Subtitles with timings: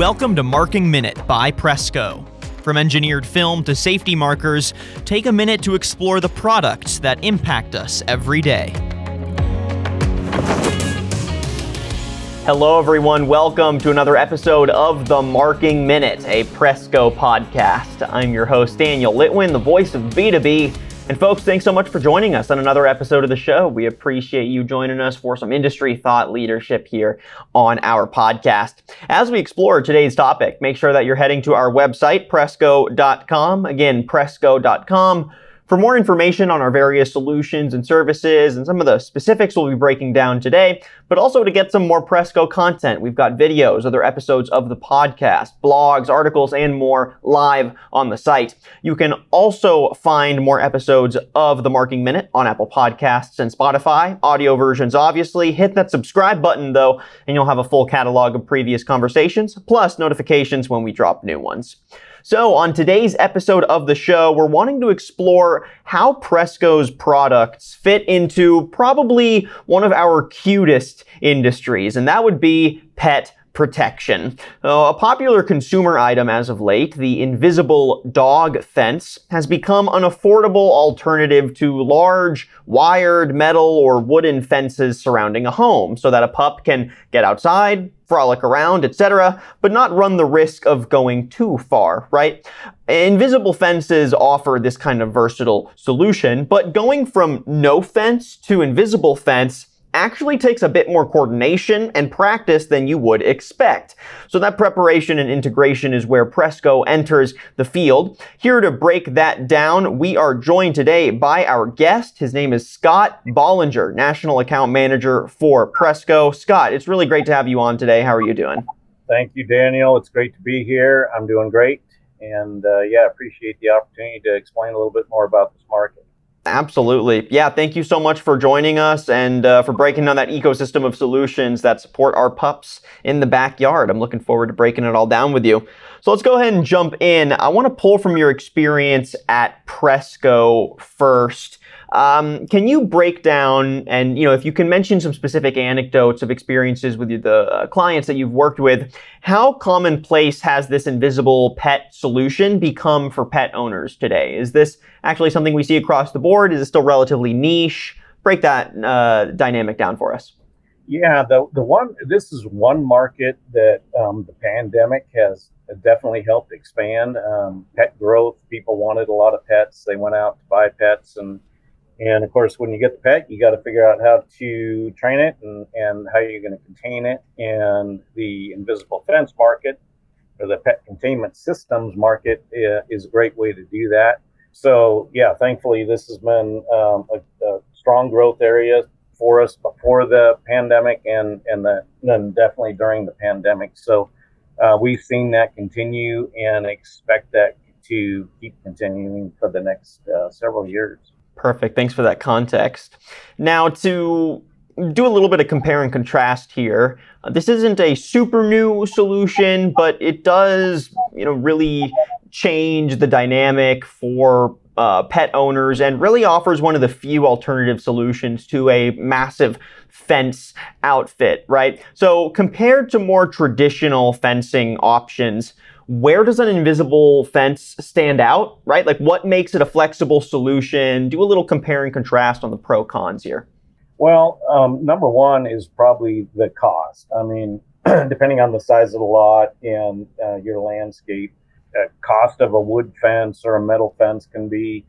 [0.00, 2.26] Welcome to Marking Minute by Presco.
[2.62, 4.72] From engineered film to safety markers,
[5.04, 8.72] take a minute to explore the products that impact us every day.
[12.46, 13.26] Hello, everyone.
[13.26, 18.08] Welcome to another episode of the Marking Minute, a Presco podcast.
[18.10, 20.74] I'm your host, Daniel Litwin, the voice of B2B
[21.10, 23.66] and folks, thanks so much for joining us on another episode of the show.
[23.66, 27.18] We appreciate you joining us for some industry thought leadership here
[27.52, 28.74] on our podcast.
[29.08, 33.66] As we explore today's topic, make sure that you're heading to our website, presco.com.
[33.66, 35.32] Again, presco.com
[35.70, 39.68] for more information on our various solutions and services and some of the specifics we'll
[39.68, 43.84] be breaking down today, but also to get some more Presco content, we've got videos,
[43.84, 48.56] other episodes of the podcast, blogs, articles, and more live on the site.
[48.82, 54.18] You can also find more episodes of the Marking Minute on Apple Podcasts and Spotify,
[54.24, 55.52] audio versions obviously.
[55.52, 60.00] Hit that subscribe button though, and you'll have a full catalog of previous conversations, plus
[60.00, 61.76] notifications when we drop new ones.
[62.22, 68.06] So, on today's episode of the show, we're wanting to explore how Presco's products fit
[68.06, 74.38] into probably one of our cutest industries, and that would be pet protection.
[74.64, 80.02] Uh, a popular consumer item as of late, the invisible dog fence, has become an
[80.02, 86.28] affordable alternative to large wired metal or wooden fences surrounding a home so that a
[86.28, 91.58] pup can get outside, frolic around, etc., but not run the risk of going too
[91.58, 92.46] far, right?
[92.88, 99.16] Invisible fences offer this kind of versatile solution, but going from no fence to invisible
[99.16, 103.94] fence actually takes a bit more coordination and practice than you would expect.
[104.28, 108.20] So that preparation and integration is where Presco enters the field.
[108.38, 112.18] Here to break that down, we are joined today by our guest.
[112.18, 116.34] His name is Scott Bollinger, National Account Manager for Presco.
[116.34, 118.02] Scott, it's really great to have you on today.
[118.02, 118.64] How are you doing?
[119.08, 119.96] Thank you, Daniel.
[119.96, 121.10] It's great to be here.
[121.16, 121.82] I'm doing great.
[122.20, 126.06] And uh, yeah, appreciate the opportunity to explain a little bit more about this market.
[126.46, 127.28] Absolutely.
[127.30, 130.86] Yeah, thank you so much for joining us and uh, for breaking down that ecosystem
[130.86, 133.90] of solutions that support our pups in the backyard.
[133.90, 135.68] I'm looking forward to breaking it all down with you.
[136.02, 137.32] So let's go ahead and jump in.
[137.32, 141.58] I want to pull from your experience at Presco first.
[141.92, 146.22] Um, can you break down and you know if you can mention some specific anecdotes
[146.22, 148.94] of experiences with the uh, clients that you've worked with?
[149.20, 154.38] How commonplace has this invisible pet solution become for pet owners today?
[154.38, 156.52] Is this actually something we see across the board?
[156.52, 157.94] Is it still relatively niche?
[158.22, 160.32] Break that uh, dynamic down for us.
[160.86, 165.50] Yeah, the the one this is one market that um, the pandemic has
[165.82, 167.16] definitely helped expand.
[167.16, 169.84] Um, pet growth, people wanted a lot of pets.
[169.86, 171.40] They went out to buy pets and
[172.00, 174.90] and of course, when you get the pet, you got to figure out how to
[174.92, 177.22] train it and, and how you're going to contain it.
[177.38, 179.78] And the invisible fence market
[180.40, 182.42] or the pet containment systems market
[182.88, 184.22] is a great way to do that.
[184.52, 188.82] So, yeah, thankfully, this has been um, a, a, strong growth area
[189.12, 193.72] for us before the pandemic and, and the, then definitely during the pandemic.
[193.74, 194.10] So,
[194.60, 197.56] uh, we've seen that continue and expect that
[197.88, 200.98] to keep continuing for the next uh, several years.
[201.36, 201.74] Perfect.
[201.74, 202.98] Thanks for that context.
[203.38, 204.42] Now, to
[204.92, 208.86] do a little bit of compare and contrast here, uh, this isn't a super new
[208.86, 211.92] solution, but it does, you know, really
[212.30, 217.80] change the dynamic for uh, pet owners and really offers one of the few alternative
[217.80, 219.58] solutions to a massive
[219.90, 221.82] fence outfit, right?
[221.94, 225.54] So compared to more traditional fencing options,
[225.86, 228.86] where does an invisible fence stand out, right?
[228.86, 231.08] Like what makes it a flexible solution?
[231.08, 233.48] Do a little compare and contrast on the pro cons here.
[233.98, 237.08] Well, um, number one is probably the cost.
[237.18, 241.34] I mean, depending on the size of the lot and uh, your landscape,
[241.78, 244.84] uh, cost of a wood fence or a metal fence can be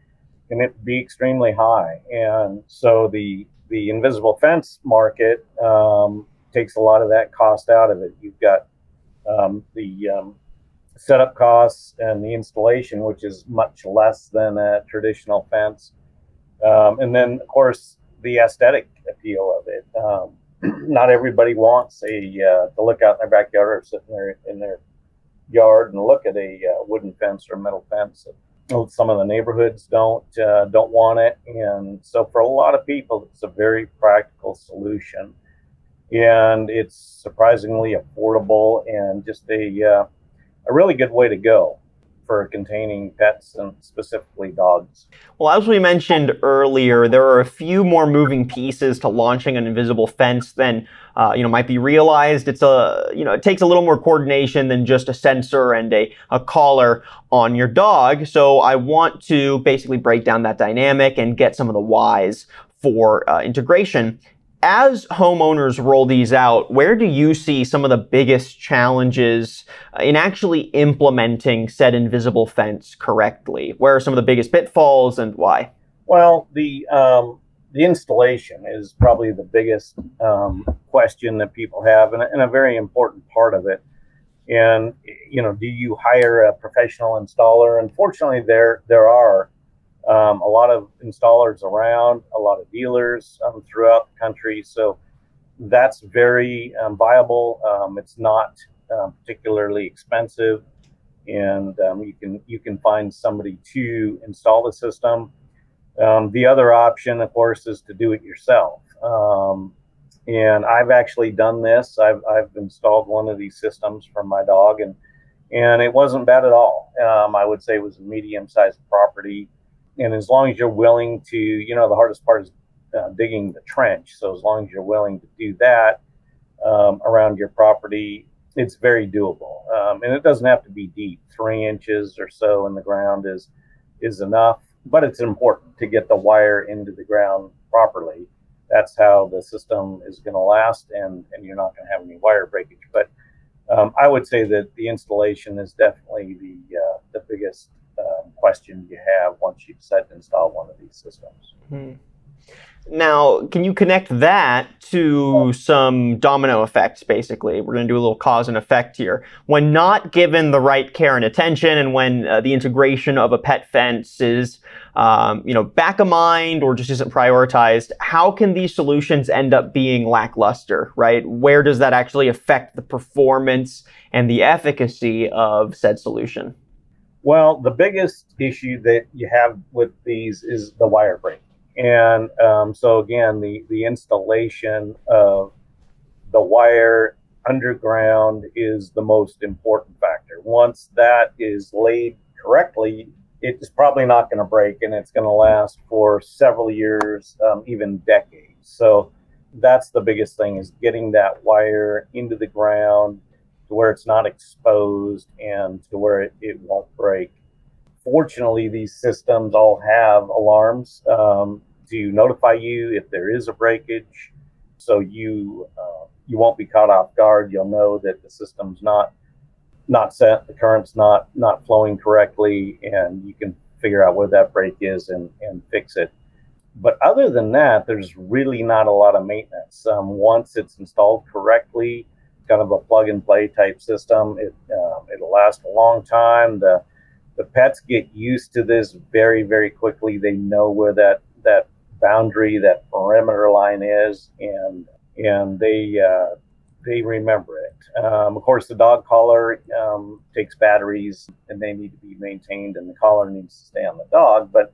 [0.50, 6.80] can it be extremely high, and so the the invisible fence market um, takes a
[6.80, 8.14] lot of that cost out of it.
[8.22, 8.68] You've got
[9.28, 10.36] um, the um,
[10.98, 15.94] setup costs and the installation, which is much less than a traditional fence.
[16.64, 19.86] Um, and then, of course, the aesthetic appeal of it.
[19.98, 20.36] Um,
[20.92, 24.38] not everybody wants a uh, to look out in their backyard or sit in their
[24.48, 24.80] in their
[25.50, 28.28] yard and look at a uh, wooden fence or metal fence.
[28.90, 32.86] Some of the neighborhoods don't uh, don't want it, and so for a lot of
[32.86, 35.34] people, it's a very practical solution,
[36.14, 40.06] and it's surprisingly affordable and just a uh,
[40.70, 41.81] a really good way to go.
[42.26, 45.08] For containing pets and specifically dogs.
[45.38, 49.68] Well, as we mentioned earlier, there are a few more moving pieces to launching an
[49.68, 52.48] invisible fence than uh, you know might be realized.
[52.48, 55.94] It's a you know it takes a little more coordination than just a sensor and
[55.94, 58.28] a, a collar on your dog.
[58.28, 62.48] So I want to basically break down that dynamic and get some of the whys
[62.82, 64.20] for uh, integration
[64.64, 69.66] as homeowners roll these out, where do you see some of the biggest challenges
[69.98, 73.74] uh, in actually implementing said invisible fence correctly?
[73.78, 75.72] Where are some of the biggest pitfalls and why?
[76.06, 77.40] Well, the um,
[77.74, 82.76] the installation is probably the biggest um, question that people have, and, and a very
[82.76, 83.84] important part of it.
[84.50, 84.94] And
[85.30, 87.80] you know, do you hire a professional installer?
[87.80, 89.51] Unfortunately, there there are
[90.12, 94.62] um, a lot of installers around, a lot of dealers um, throughout the country.
[94.62, 94.98] So
[95.58, 97.62] that's very um, viable.
[97.70, 98.60] Um, it's not
[98.94, 100.64] um, particularly expensive,
[101.30, 105.32] and um, you can you can find somebody to install the system.
[105.98, 108.82] the other option, of course, is to do it yourself.
[110.28, 111.98] and I've actually done this.
[111.98, 114.94] I've, I've installed one of these systems for my dog, and
[115.54, 116.92] and it wasn't bad at all.
[117.42, 119.48] I would say it was a medium-sized property
[119.98, 122.52] and as long as you're willing to, you know, the hardest part is
[122.98, 124.14] uh, digging the trench.
[124.18, 126.02] So as long as you're willing to do that
[126.66, 129.70] um, around your property, it's very doable.
[129.74, 131.22] Um, and it doesn't have to be deep.
[131.36, 133.50] Three inches or so in the ground is
[134.02, 134.62] is enough.
[134.86, 138.28] But it's important to get the wire into the ground properly.
[138.70, 142.02] That's how the system is going to last, and and you're not going to have
[142.02, 142.80] any wire breakage.
[142.92, 143.10] But
[143.70, 147.70] um, I would say that the installation is definitely the uh, the biggest
[148.02, 151.54] um, question you have once you decide to install one of these systems.
[151.70, 151.94] Hmm.
[152.90, 157.62] Now, can you connect that to some domino effects, basically?
[157.62, 159.24] We're going to do a little cause and effect here.
[159.46, 163.38] When not given the right care and attention, and when uh, the integration of a
[163.38, 164.60] pet fence is,
[164.96, 169.54] um, you know, back of mind or just isn't prioritized, how can these solutions end
[169.54, 171.26] up being lackluster, right?
[171.26, 176.56] Where does that actually affect the performance and the efficacy of said solution?
[177.24, 181.40] Well, the biggest issue that you have with these is the wire break.
[181.78, 185.54] And um, so, again, the, the installation of
[186.32, 190.42] the wire underground is the most important factor.
[190.44, 193.08] Once that is laid correctly,
[193.42, 197.64] it's probably not going to break and it's going to last for several years, um,
[197.68, 198.62] even decades.
[198.62, 199.12] So,
[199.56, 203.20] that's the biggest thing is getting that wire into the ground
[203.72, 207.32] to where it's not exposed and to where it, it won't break.
[208.04, 214.34] Fortunately, these systems all have alarms um, to notify you if there is a breakage,
[214.78, 217.54] so you uh, you won't be caught off guard.
[217.54, 219.14] You'll know that the system's not
[219.88, 224.52] not set, the current's not not flowing correctly, and you can figure out where that
[224.52, 226.12] break is and, and fix it.
[226.76, 229.88] But other than that, there's really not a lot of maintenance.
[229.88, 232.06] Um, once it's installed correctly,
[232.52, 234.38] kind of a plug and play type system.
[234.38, 236.60] It um, it'll last a long time.
[236.60, 236.84] The
[237.38, 240.18] the pets get used to this very very quickly.
[240.18, 241.68] They know where that that
[242.02, 244.86] boundary, that perimeter line is, and
[245.18, 246.36] and they uh,
[246.86, 248.04] they remember it.
[248.04, 252.76] Um, of course, the dog collar um, takes batteries, and they need to be maintained,
[252.76, 254.52] and the collar needs to stay on the dog.
[254.52, 254.74] But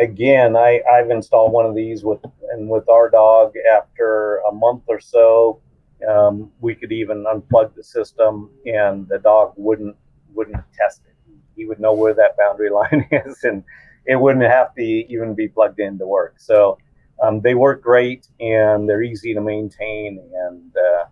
[0.00, 2.20] again, I, I've installed one of these with
[2.50, 5.60] and with our dog after a month or so
[6.08, 9.96] um, we could even unplug the system, and the dog wouldn't
[10.34, 11.14] wouldn't test it.
[11.56, 13.64] He would know where that boundary line is, and
[14.06, 16.34] it wouldn't have to even be plugged in to work.
[16.38, 16.78] So
[17.22, 20.18] um, they work great, and they're easy to maintain.
[20.48, 21.04] And uh,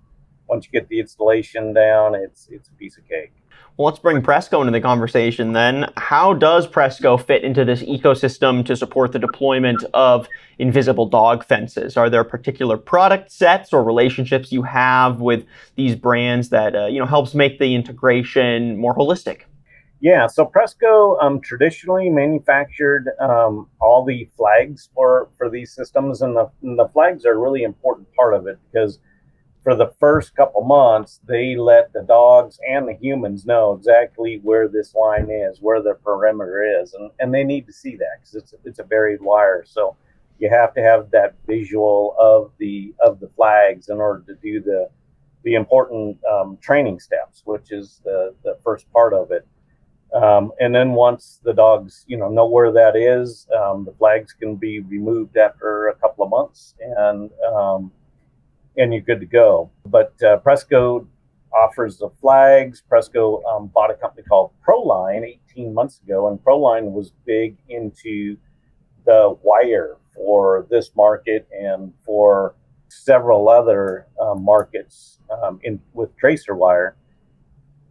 [0.51, 3.33] once you get the installation down, it's it's a piece of cake.
[3.77, 5.91] Well, let's bring Presco into the conversation then.
[5.97, 10.29] How does Presco fit into this ecosystem to support the deployment of
[10.59, 11.97] invisible dog fences?
[11.97, 16.99] Are there particular product sets or relationships you have with these brands that uh, you
[16.99, 19.43] know helps make the integration more holistic?
[20.03, 26.37] Yeah, so Presco um, traditionally manufactured um, all the flags for for these systems, and
[26.37, 28.99] the, and the flags are a really important part of it because
[29.63, 34.69] for the first couple months, they let the dogs and the humans know exactly where
[34.69, 38.35] this line is, where the perimeter is, and, and they need to see that because
[38.35, 39.65] it's it's a buried wire.
[39.67, 39.97] So
[40.39, 44.63] you have to have that visual of the of the flags in order to do
[44.63, 44.89] the
[45.45, 49.47] the important um, training steps, which is the the first part of it.
[50.15, 54.33] Um, and then once the dogs, you know, know where that is, um, the flags
[54.33, 57.93] can be removed after a couple of months, and um,
[58.77, 59.71] and you're good to go.
[59.87, 61.07] But uh, Presco
[61.53, 62.83] offers the flags.
[62.91, 68.37] Presco um, bought a company called Proline 18 months ago, and Proline was big into
[69.05, 72.55] the wire for this market and for
[72.89, 76.97] several other uh, markets um, in with tracer wire.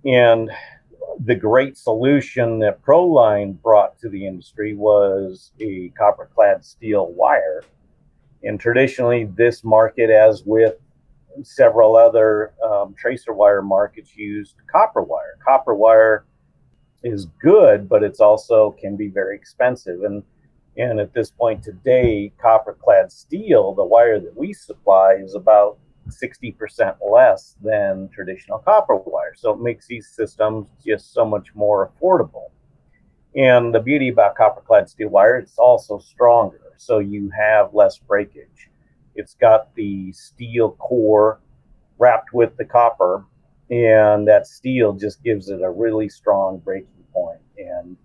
[0.06, 0.50] And
[1.26, 7.64] the great solution that Proline brought to the industry was a copper clad steel wire.
[8.44, 10.76] And traditionally, this market, as with
[11.44, 15.38] several other um, tracer wire markets, used copper wire.
[15.46, 16.26] Copper wire
[17.04, 20.04] is good, but it's also can be very expensive.
[20.04, 20.24] And
[20.78, 25.78] and at this point today, copper clad steel, the wire that we supply, is about
[26.08, 29.34] 60% less than traditional copper wire.
[29.36, 32.52] So it makes these systems just so much more affordable.
[33.40, 36.74] And the beauty about copper clad steel wire, it's also stronger.
[36.76, 38.70] So you have less breakage.
[39.16, 41.40] It's got the steel core
[41.98, 43.26] wrapped with the copper,
[43.70, 47.40] and that steel just gives it a really strong breaking point.
[47.58, 47.96] And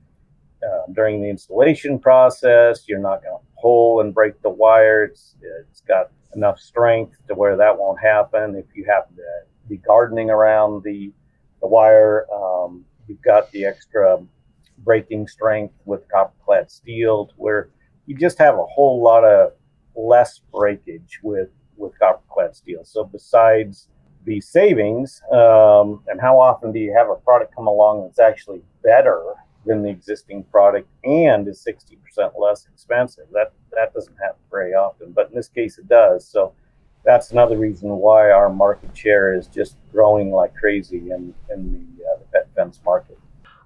[0.63, 5.03] uh, during the installation process, you're not going to pull and break the wire.
[5.03, 5.35] It's,
[5.69, 8.55] it's got enough strength to where that won't happen.
[8.55, 11.13] If you happen to be gardening around the,
[11.61, 14.19] the wire, um, you've got the extra
[14.79, 17.69] breaking strength with copper clad steel to where
[18.07, 19.53] you just have a whole lot of
[19.97, 22.85] less breakage with, with copper clad steel.
[22.85, 23.89] So besides
[24.25, 28.63] the savings, um, and how often do you have a product come along that's actually
[28.83, 29.23] better
[29.67, 33.25] than the existing product and is 60% less expensive.
[33.33, 36.27] That that doesn't happen very often, but in this case it does.
[36.27, 36.55] So
[37.05, 42.05] that's another reason why our market share is just growing like crazy in, in the,
[42.05, 43.19] uh, the pet fence market.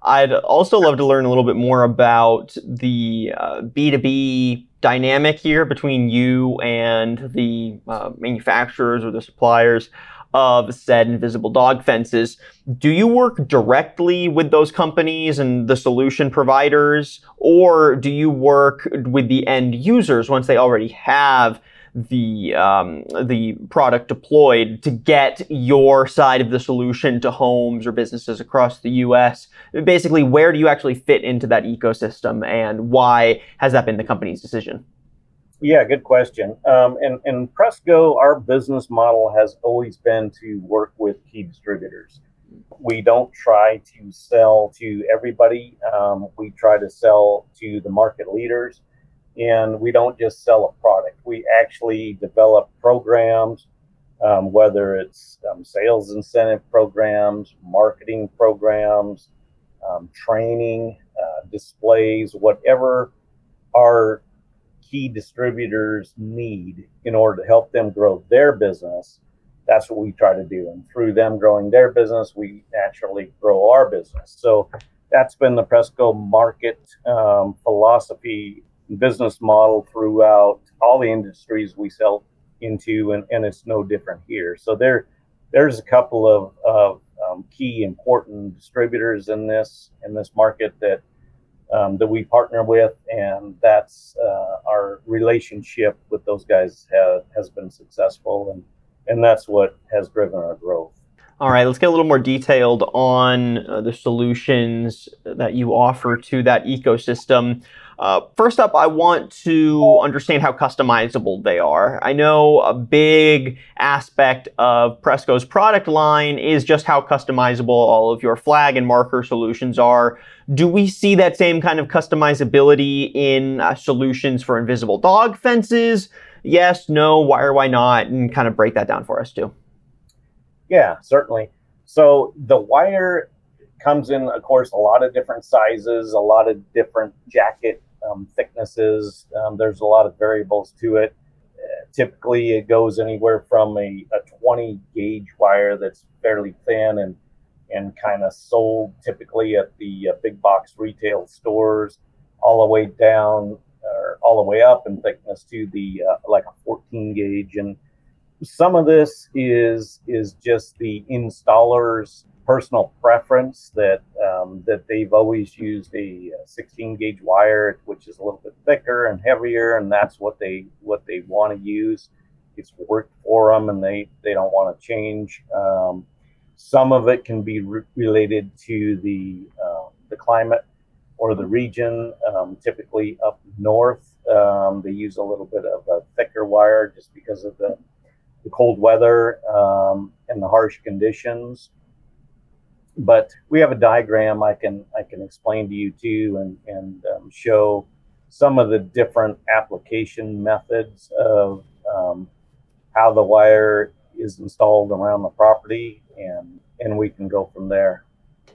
[0.09, 5.65] I'd also love to learn a little bit more about the uh, B2B dynamic here
[5.65, 9.91] between you and the uh, manufacturers or the suppliers
[10.33, 12.37] of said invisible dog fences.
[12.79, 18.87] Do you work directly with those companies and the solution providers, or do you work
[19.05, 21.61] with the end users once they already have
[21.95, 27.91] the um, the product deployed to get your side of the solution to homes or
[27.91, 29.47] businesses across the U.S.
[29.83, 34.03] Basically, where do you actually fit into that ecosystem, and why has that been the
[34.03, 34.85] company's decision?
[35.61, 36.55] Yeah, good question.
[36.65, 42.21] Um, and, and Presco, our business model has always been to work with key distributors.
[42.79, 45.77] We don't try to sell to everybody.
[45.93, 48.81] Um, we try to sell to the market leaders.
[49.39, 51.19] And we don't just sell a product.
[51.23, 53.67] We actually develop programs,
[54.23, 59.29] um, whether it's um, sales incentive programs, marketing programs,
[59.89, 63.13] um, training, uh, displays, whatever
[63.75, 64.21] our
[64.81, 69.19] key distributors need in order to help them grow their business.
[69.67, 70.69] That's what we try to do.
[70.69, 74.35] And through them growing their business, we naturally grow our business.
[74.37, 74.69] So
[75.11, 78.63] that's been the Presco market um, philosophy
[78.95, 82.23] business model throughout all the industries we sell
[82.61, 84.55] into, and, and it's no different here.
[84.57, 85.07] So there,
[85.51, 91.01] there's a couple of, of um, key important distributors in this in this market that
[91.71, 97.49] um, that we partner with, and that's uh, our relationship with those guys ha- has
[97.49, 98.63] been successful, and
[99.07, 100.98] and that's what has driven our growth.
[101.41, 106.17] All right, let's get a little more detailed on uh, the solutions that you offer
[106.17, 107.63] to that ecosystem.
[107.97, 111.97] Uh, first up, I want to understand how customizable they are.
[112.03, 118.21] I know a big aspect of Presco's product line is just how customizable all of
[118.21, 120.19] your flag and marker solutions are.
[120.53, 126.09] Do we see that same kind of customizability in uh, solutions for invisible dog fences?
[126.43, 128.07] Yes, no, why or why not?
[128.07, 129.53] And kind of break that down for us too.
[130.69, 131.49] Yeah, certainly.
[131.85, 133.31] So the wire
[133.83, 138.27] comes in, of course, a lot of different sizes, a lot of different jacket um,
[138.35, 139.25] thicknesses.
[139.35, 141.15] Um, there's a lot of variables to it.
[141.55, 147.15] Uh, typically, it goes anywhere from a, a 20 gauge wire that's fairly thin and
[147.71, 151.99] and kind of sold typically at the uh, big box retail stores,
[152.41, 156.45] all the way down or all the way up in thickness to the uh, like
[156.45, 157.57] a 14 gauge.
[157.57, 157.77] And
[158.43, 165.57] some of this is is just the installer's personal preference that um, that they've always
[165.57, 170.19] used a 16 gauge wire, which is a little bit thicker and heavier, and that's
[170.19, 172.09] what they what they want to use.
[172.57, 175.43] It's worked for them, and they they don't want to change.
[175.55, 176.05] Um,
[176.55, 180.65] some of it can be re- related to the uh, the climate
[181.17, 182.13] or the region.
[182.27, 187.13] Um, typically up north, um, they use a little bit of a thicker wire just
[187.13, 187.77] because of the
[188.43, 191.69] the cold weather um, and the harsh conditions
[192.97, 197.03] but we have a diagram I can I can explain to you too and and
[197.15, 197.87] um, show
[198.29, 202.27] some of the different application methods of um,
[202.93, 208.05] how the wire is installed around the property and and we can go from there.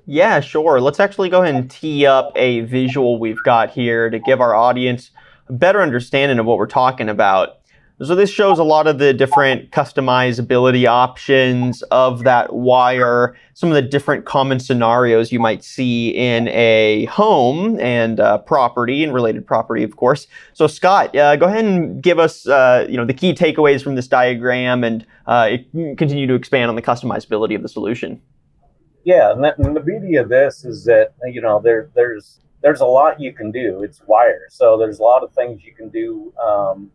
[0.07, 0.81] Yeah, sure.
[0.81, 4.55] Let's actually go ahead and tee up a visual we've got here to give our
[4.55, 5.11] audience
[5.49, 7.61] a better understanding of what we're talking about.
[8.03, 13.77] So this shows a lot of the different customizability options of that wire, some of
[13.77, 19.47] the different common scenarios you might see in a home and uh, property and related
[19.47, 20.27] property, of course.
[20.55, 23.95] So Scott, uh, go ahead and give us, uh, you know, the key takeaways from
[23.95, 28.21] this diagram and uh, continue to expand on the customizability of the solution.
[29.05, 33.21] Yeah, and, the beauty of this is that you know there there's there's a lot
[33.21, 33.83] you can do.
[33.83, 36.33] It's wire, so there's a lot of things you can do.
[36.43, 36.91] Um,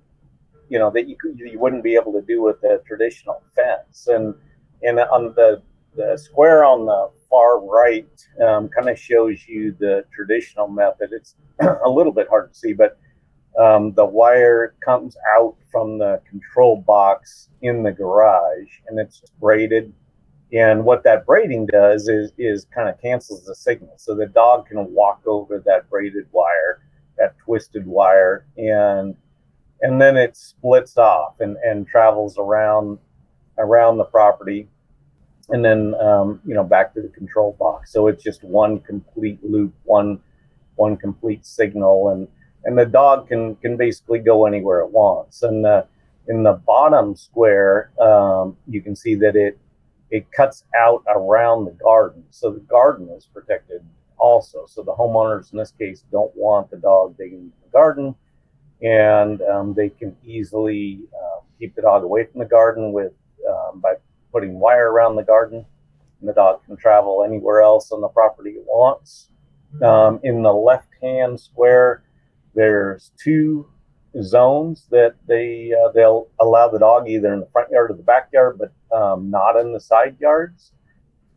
[0.70, 4.08] you know that you you wouldn't be able to do with a traditional fence.
[4.08, 4.36] And
[4.84, 5.62] and on the
[5.96, 8.08] the square on the far right
[8.46, 11.10] um, kind of shows you the traditional method.
[11.12, 12.98] It's a little bit hard to see, but
[13.60, 19.94] um, the wire comes out from the control box in the garage and it's braided.
[20.52, 23.94] And what that braiding does is, is kind of cancels the signal.
[23.98, 26.82] So the dog can walk over that braided wire,
[27.18, 29.16] that twisted wire, and
[29.82, 32.98] and then it splits off and, and travels around
[33.58, 34.68] around the property
[35.50, 37.92] and then um, you know back to the control box.
[37.92, 40.20] So it's just one complete loop one
[40.76, 42.28] one complete signal and
[42.66, 45.44] and the dog can can basically go anywhere it wants.
[45.44, 45.66] And
[46.28, 49.58] in the bottom square um, you can see that it
[50.12, 52.24] it cuts out around the garden.
[52.32, 53.84] So the garden is protected
[54.18, 54.66] also.
[54.68, 58.16] So the homeowners in this case don't want the dog digging the garden
[58.82, 63.14] and um, they can easily uh, keep the dog away from the garden with
[63.50, 63.94] um, by
[64.32, 65.66] putting wire around the garden.
[66.20, 69.30] And the dog can travel anywhere else on the property it wants.
[69.76, 69.84] Mm-hmm.
[69.84, 72.04] Um, in the left-hand square,
[72.56, 73.68] there's two
[74.24, 78.04] zones that they uh, they'll allow the dog either in the front yard or the
[78.04, 80.72] backyard, but um, not in the side yards.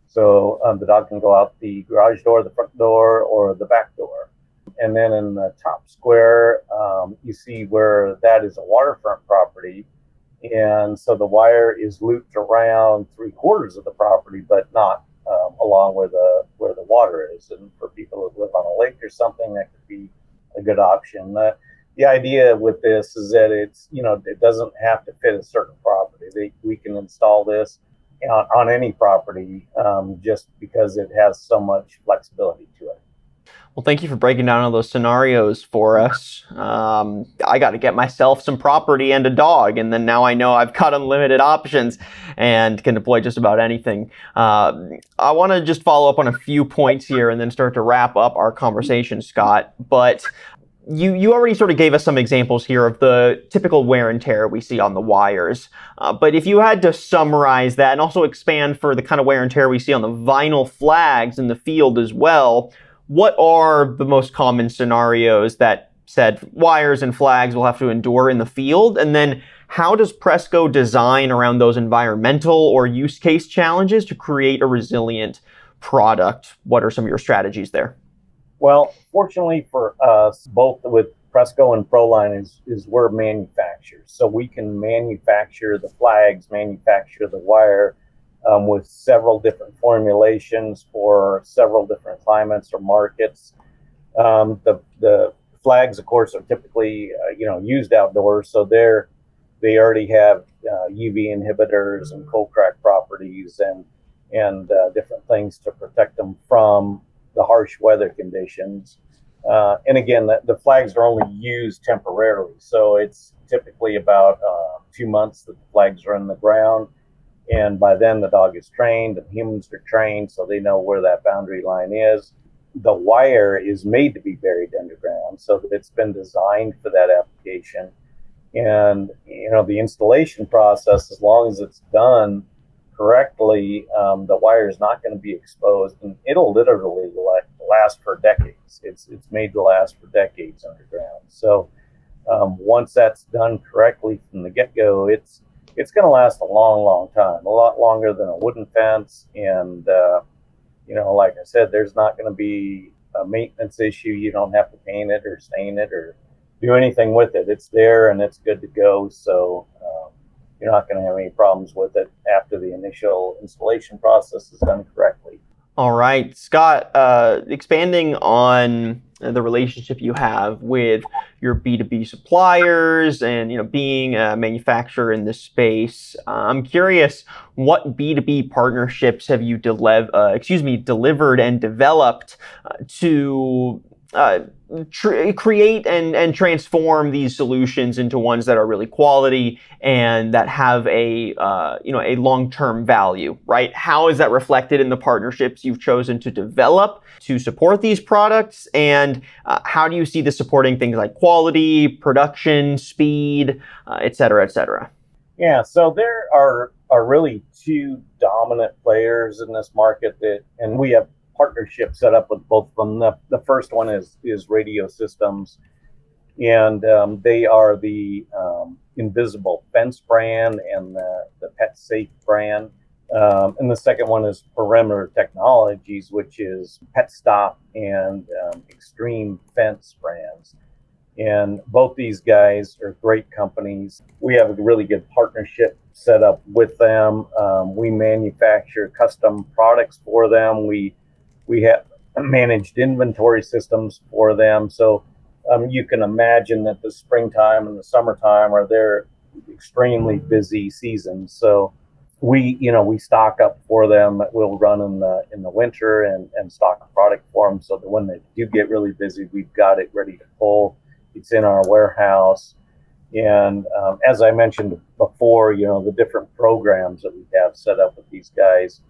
[0.09, 3.67] So um, the dog can go out the garage door, the front door, or the
[3.67, 4.31] back door.
[4.78, 9.87] And then in the top square, um, you see where that is a waterfront property.
[10.43, 15.54] And so the wire is looped around three quarters of the property, but not um,
[15.61, 17.50] along where the where the water is.
[17.50, 20.11] And for people who live on a lake or something, that could be
[20.56, 21.32] a good option.
[21.35, 21.56] The,
[21.97, 25.43] the idea with this is that it's you know it doesn't have to fit a
[25.43, 26.26] certain property.
[26.35, 27.78] They, we can install this
[28.30, 33.00] on, on any property um, just because it has so much flexibility to it.
[33.75, 36.45] Well, thank you for breaking down all those scenarios for us.
[36.50, 40.35] Um, I got to get myself some property and a dog, and then now I
[40.35, 41.97] know I've got unlimited options
[42.37, 44.11] and can deploy just about anything.
[44.37, 44.78] Uh,
[45.19, 47.80] I want to just follow up on a few points here and then start to
[47.80, 49.73] wrap up our conversation, Scott.
[49.89, 50.26] But
[50.87, 54.21] you you already sort of gave us some examples here of the typical wear and
[54.21, 55.71] tear we see on the wires.
[55.97, 59.26] Uh, but if you had to summarize that and also expand for the kind of
[59.26, 62.71] wear and tear we see on the vinyl flags in the field as well
[63.06, 68.28] what are the most common scenarios that said wires and flags will have to endure
[68.28, 68.99] in the field?
[68.99, 74.60] And then how does Presco design around those environmental or use case challenges to create
[74.62, 75.41] a resilient
[75.80, 76.56] product?
[76.65, 77.97] What are some of your strategies there?
[78.58, 84.04] Well, fortunately for us, both with Presco and Proline is, is we're manufacturers.
[84.06, 87.97] So we can manufacture the flags, manufacture the wire,
[88.49, 93.55] um, with several different formulations for several different climates or markets.
[94.19, 99.09] Um, the, the flags, of course, are typically uh, you know used outdoors, so they're
[99.61, 103.85] they already have uh, UV inhibitors and cold crack properties and
[104.33, 107.00] and uh, different things to protect them from
[107.35, 108.99] the harsh weather conditions.
[109.49, 114.78] Uh, and again, the, the, flags are only used temporarily, so it's typically about uh,
[114.95, 116.87] two months that the flags are in the ground
[117.50, 121.00] and by then the dog is trained and humans are trained so they know where
[121.00, 122.33] that boundary line is.
[122.76, 127.11] The wire is made to be buried underground so that it's been designed for that
[127.11, 127.91] application.
[128.55, 132.45] And you know the installation process as long as it's done
[132.97, 137.11] correctly um, the wire is not going to be exposed and it'll literally
[137.69, 138.81] last for decades.
[138.83, 141.25] It's it's made to last for decades underground.
[141.28, 141.69] So
[142.31, 145.43] um, once that's done correctly from the get-go it's
[145.76, 149.26] it's going to last a long, long time, a lot longer than a wooden fence.
[149.35, 150.21] And, uh,
[150.87, 154.11] you know, like I said, there's not going to be a maintenance issue.
[154.11, 156.17] You don't have to paint it or stain it or
[156.61, 157.49] do anything with it.
[157.49, 159.08] It's there and it's good to go.
[159.08, 160.11] So um,
[160.61, 164.61] you're not going to have any problems with it after the initial installation process is
[164.61, 165.41] done correctly.
[165.76, 171.04] All right, Scott, uh, expanding on the relationship you have with
[171.41, 176.17] your B2B suppliers and you know being a manufacturer in this space.
[176.26, 182.37] Uh, I'm curious what B2B partnerships have you deliv- uh, excuse me delivered and developed
[182.65, 183.82] uh, to
[184.13, 184.41] uh,
[184.91, 190.49] tr- create and, and transform these solutions into ones that are really quality and that
[190.49, 193.75] have a uh, you know a long-term value right?
[193.75, 198.69] How is that reflected in the partnerships you've chosen to develop to support these products?
[198.75, 204.17] And uh, how do you see this supporting things like quality production speed uh, et
[204.17, 204.91] cetera et cetera?
[205.39, 210.91] Yeah so there are are really two dominant players in this market that and we
[210.91, 212.99] have partnership set up with both of them.
[212.99, 215.58] The, the first one is is Radio Systems,
[216.40, 222.71] and um, they are the um, Invisible Fence brand and the, the Pet Safe brand.
[223.14, 229.38] Um, and the second one is Perimeter Technologies, which is Pet Stop and um, Extreme
[229.54, 230.56] Fence brands.
[231.18, 234.02] And both these guys are great companies.
[234.21, 237.26] We have a really good partnership set up with them.
[237.38, 240.66] Um, we manufacture custom products for them.
[240.66, 240.95] We
[241.47, 241.85] we have
[242.19, 244.71] managed inventory systems for them.
[244.71, 245.05] So
[245.50, 249.07] um, you can imagine that the springtime and the summertime are their
[249.52, 251.33] extremely busy seasons.
[251.33, 251.73] So
[252.21, 254.23] we, you know, we stock up for them.
[254.33, 257.89] We'll run in the in the winter and and stock product for them so that
[257.89, 260.76] when they do get really busy, we've got it ready to pull.
[261.15, 262.55] It's in our warehouse.
[263.13, 267.78] And um, as I mentioned before, you know, the different programs that we have set
[267.78, 268.81] up with these guys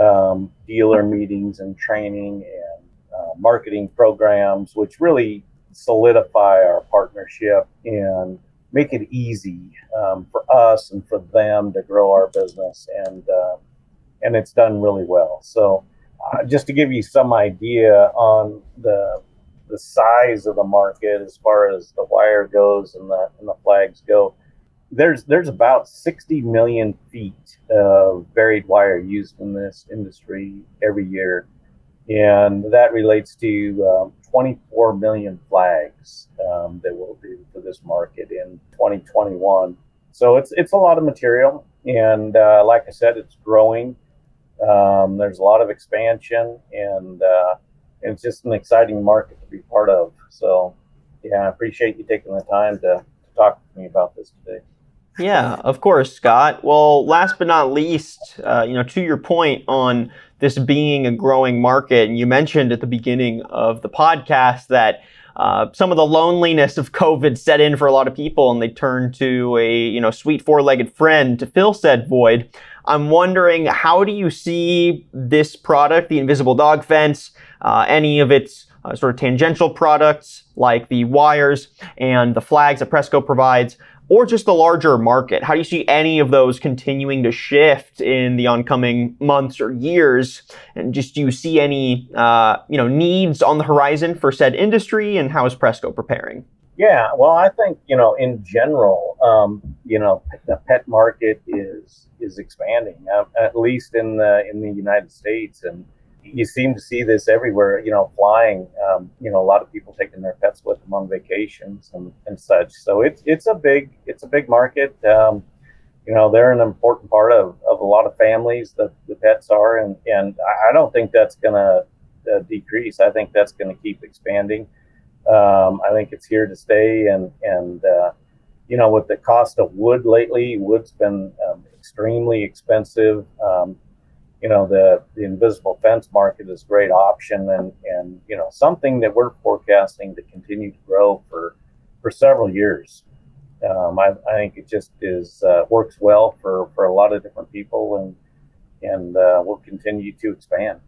[0.00, 8.38] um, dealer meetings and training and uh, marketing programs, which really solidify our partnership and
[8.72, 12.88] make it easy um, for us and for them to grow our business.
[13.06, 13.56] And uh,
[14.22, 15.40] and it's done really well.
[15.42, 15.84] So,
[16.32, 19.22] uh, just to give you some idea on the
[19.68, 23.54] the size of the market as far as the wire goes and the and the
[23.62, 24.34] flags go
[24.94, 31.46] there's there's about 60 million feet of buried wire used in this industry every year,
[32.08, 38.30] and that relates to um, 24 million flags um, that will do for this market
[38.30, 39.76] in 2021.
[40.12, 43.96] So it's it's a lot of material, and uh, like I said, it's growing.
[44.62, 47.56] Um, there's a lot of expansion, and uh,
[48.02, 50.12] it's just an exciting market to be part of.
[50.30, 50.74] So,
[51.24, 54.60] yeah, I appreciate you taking the time to, to talk to me about this today.
[55.18, 56.64] Yeah, of course, Scott.
[56.64, 61.12] Well, last but not least, uh, you know, to your point on this being a
[61.12, 65.02] growing market, and you mentioned at the beginning of the podcast that
[65.36, 68.60] uh, some of the loneliness of COVID set in for a lot of people, and
[68.60, 72.48] they turned to a you know sweet four-legged friend to fill said void.
[72.86, 77.30] I'm wondering, how do you see this product, the Invisible Dog Fence,
[77.62, 82.80] uh, any of its uh, sort of tangential products like the wires and the flags
[82.80, 83.78] that Presco provides?
[84.08, 85.42] Or just the larger market?
[85.42, 89.72] How do you see any of those continuing to shift in the oncoming months or
[89.72, 90.42] years?
[90.74, 94.54] And just do you see any uh, you know needs on the horizon for said
[94.54, 96.44] industry, and how is Presco preparing?
[96.76, 102.08] Yeah, well, I think you know in general, um, you know, the pet market is
[102.20, 105.84] is expanding, uh, at least in the in the United States, and
[106.24, 107.80] you seem to see this everywhere.
[107.84, 108.66] You know, flying.
[108.88, 112.12] Um, you know, a lot of people taking their pets with them on vacations and,
[112.26, 112.72] and such.
[112.72, 114.96] So it's it's a big it's a big market.
[115.04, 115.42] Um,
[116.06, 118.74] you know, they're an important part of, of a lot of families.
[118.76, 120.34] The, the pets are, and and
[120.68, 121.86] I don't think that's going to
[122.32, 123.00] uh, decrease.
[123.00, 124.66] I think that's going to keep expanding.
[125.28, 128.12] Um, I think it's here to stay, and and uh,
[128.68, 133.26] you know, with the cost of wood lately, wood's been um, extremely expensive.
[133.42, 133.76] Um,
[134.44, 138.48] you know the the invisible fence market is a great option and and you know
[138.50, 141.56] something that we're forecasting to continue to grow for
[142.02, 143.04] for several years.
[143.66, 147.22] Um, I, I, think it just is uh, works well for for a lot of
[147.22, 150.80] different people and and uh, will continue to expand.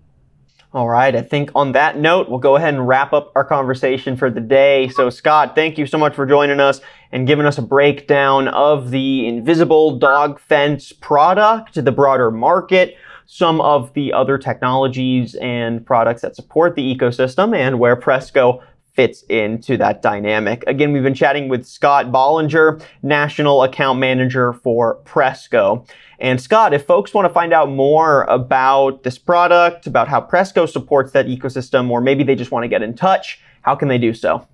[0.74, 1.16] All right.
[1.16, 4.40] I think on that note, we'll go ahead and wrap up our conversation for the
[4.40, 4.88] day.
[4.88, 8.90] So, Scott, thank you so much for joining us and giving us a breakdown of
[8.90, 16.22] the invisible dog fence product, the broader market, some of the other technologies and products
[16.22, 18.62] that support the ecosystem and where Presco
[18.94, 20.64] fits into that dynamic.
[20.66, 25.86] Again, we've been chatting with Scott Bollinger, National Account Manager for Presco.
[26.18, 30.66] And Scott, if folks want to find out more about this product, about how Presco
[30.66, 33.98] supports that ecosystem, or maybe they just want to get in touch, how can they
[33.98, 34.46] do so?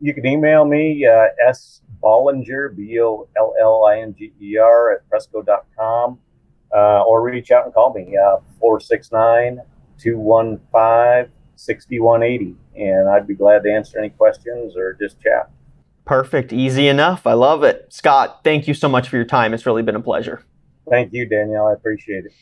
[0.00, 4.58] You can email me, uh, S Bollinger, B O L L I N G E
[4.58, 6.18] R, at presco.com
[6.74, 9.60] uh, or reach out and call me, uh, 469
[9.98, 12.56] 215 6180.
[12.76, 15.50] And I'd be glad to answer any questions or just chat.
[16.04, 16.52] Perfect.
[16.52, 17.26] Easy enough.
[17.26, 17.86] I love it.
[17.92, 19.52] Scott, thank you so much for your time.
[19.52, 20.42] It's really been a pleasure.
[20.88, 21.66] Thank you, Daniel.
[21.66, 22.32] I appreciate it.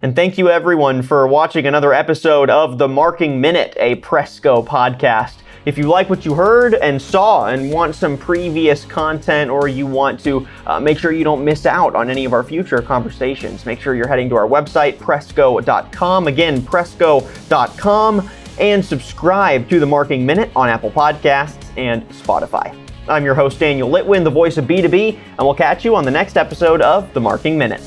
[0.00, 5.43] And thank you, everyone, for watching another episode of the Marking Minute, a Presco podcast.
[5.64, 9.86] If you like what you heard and saw and want some previous content, or you
[9.86, 13.64] want to uh, make sure you don't miss out on any of our future conversations,
[13.64, 16.26] make sure you're heading to our website, presco.com.
[16.26, 22.78] Again, presco.com, and subscribe to the Marking Minute on Apple Podcasts and Spotify.
[23.08, 26.10] I'm your host, Daniel Litwin, the voice of B2B, and we'll catch you on the
[26.10, 27.82] next episode of the Marking Minute.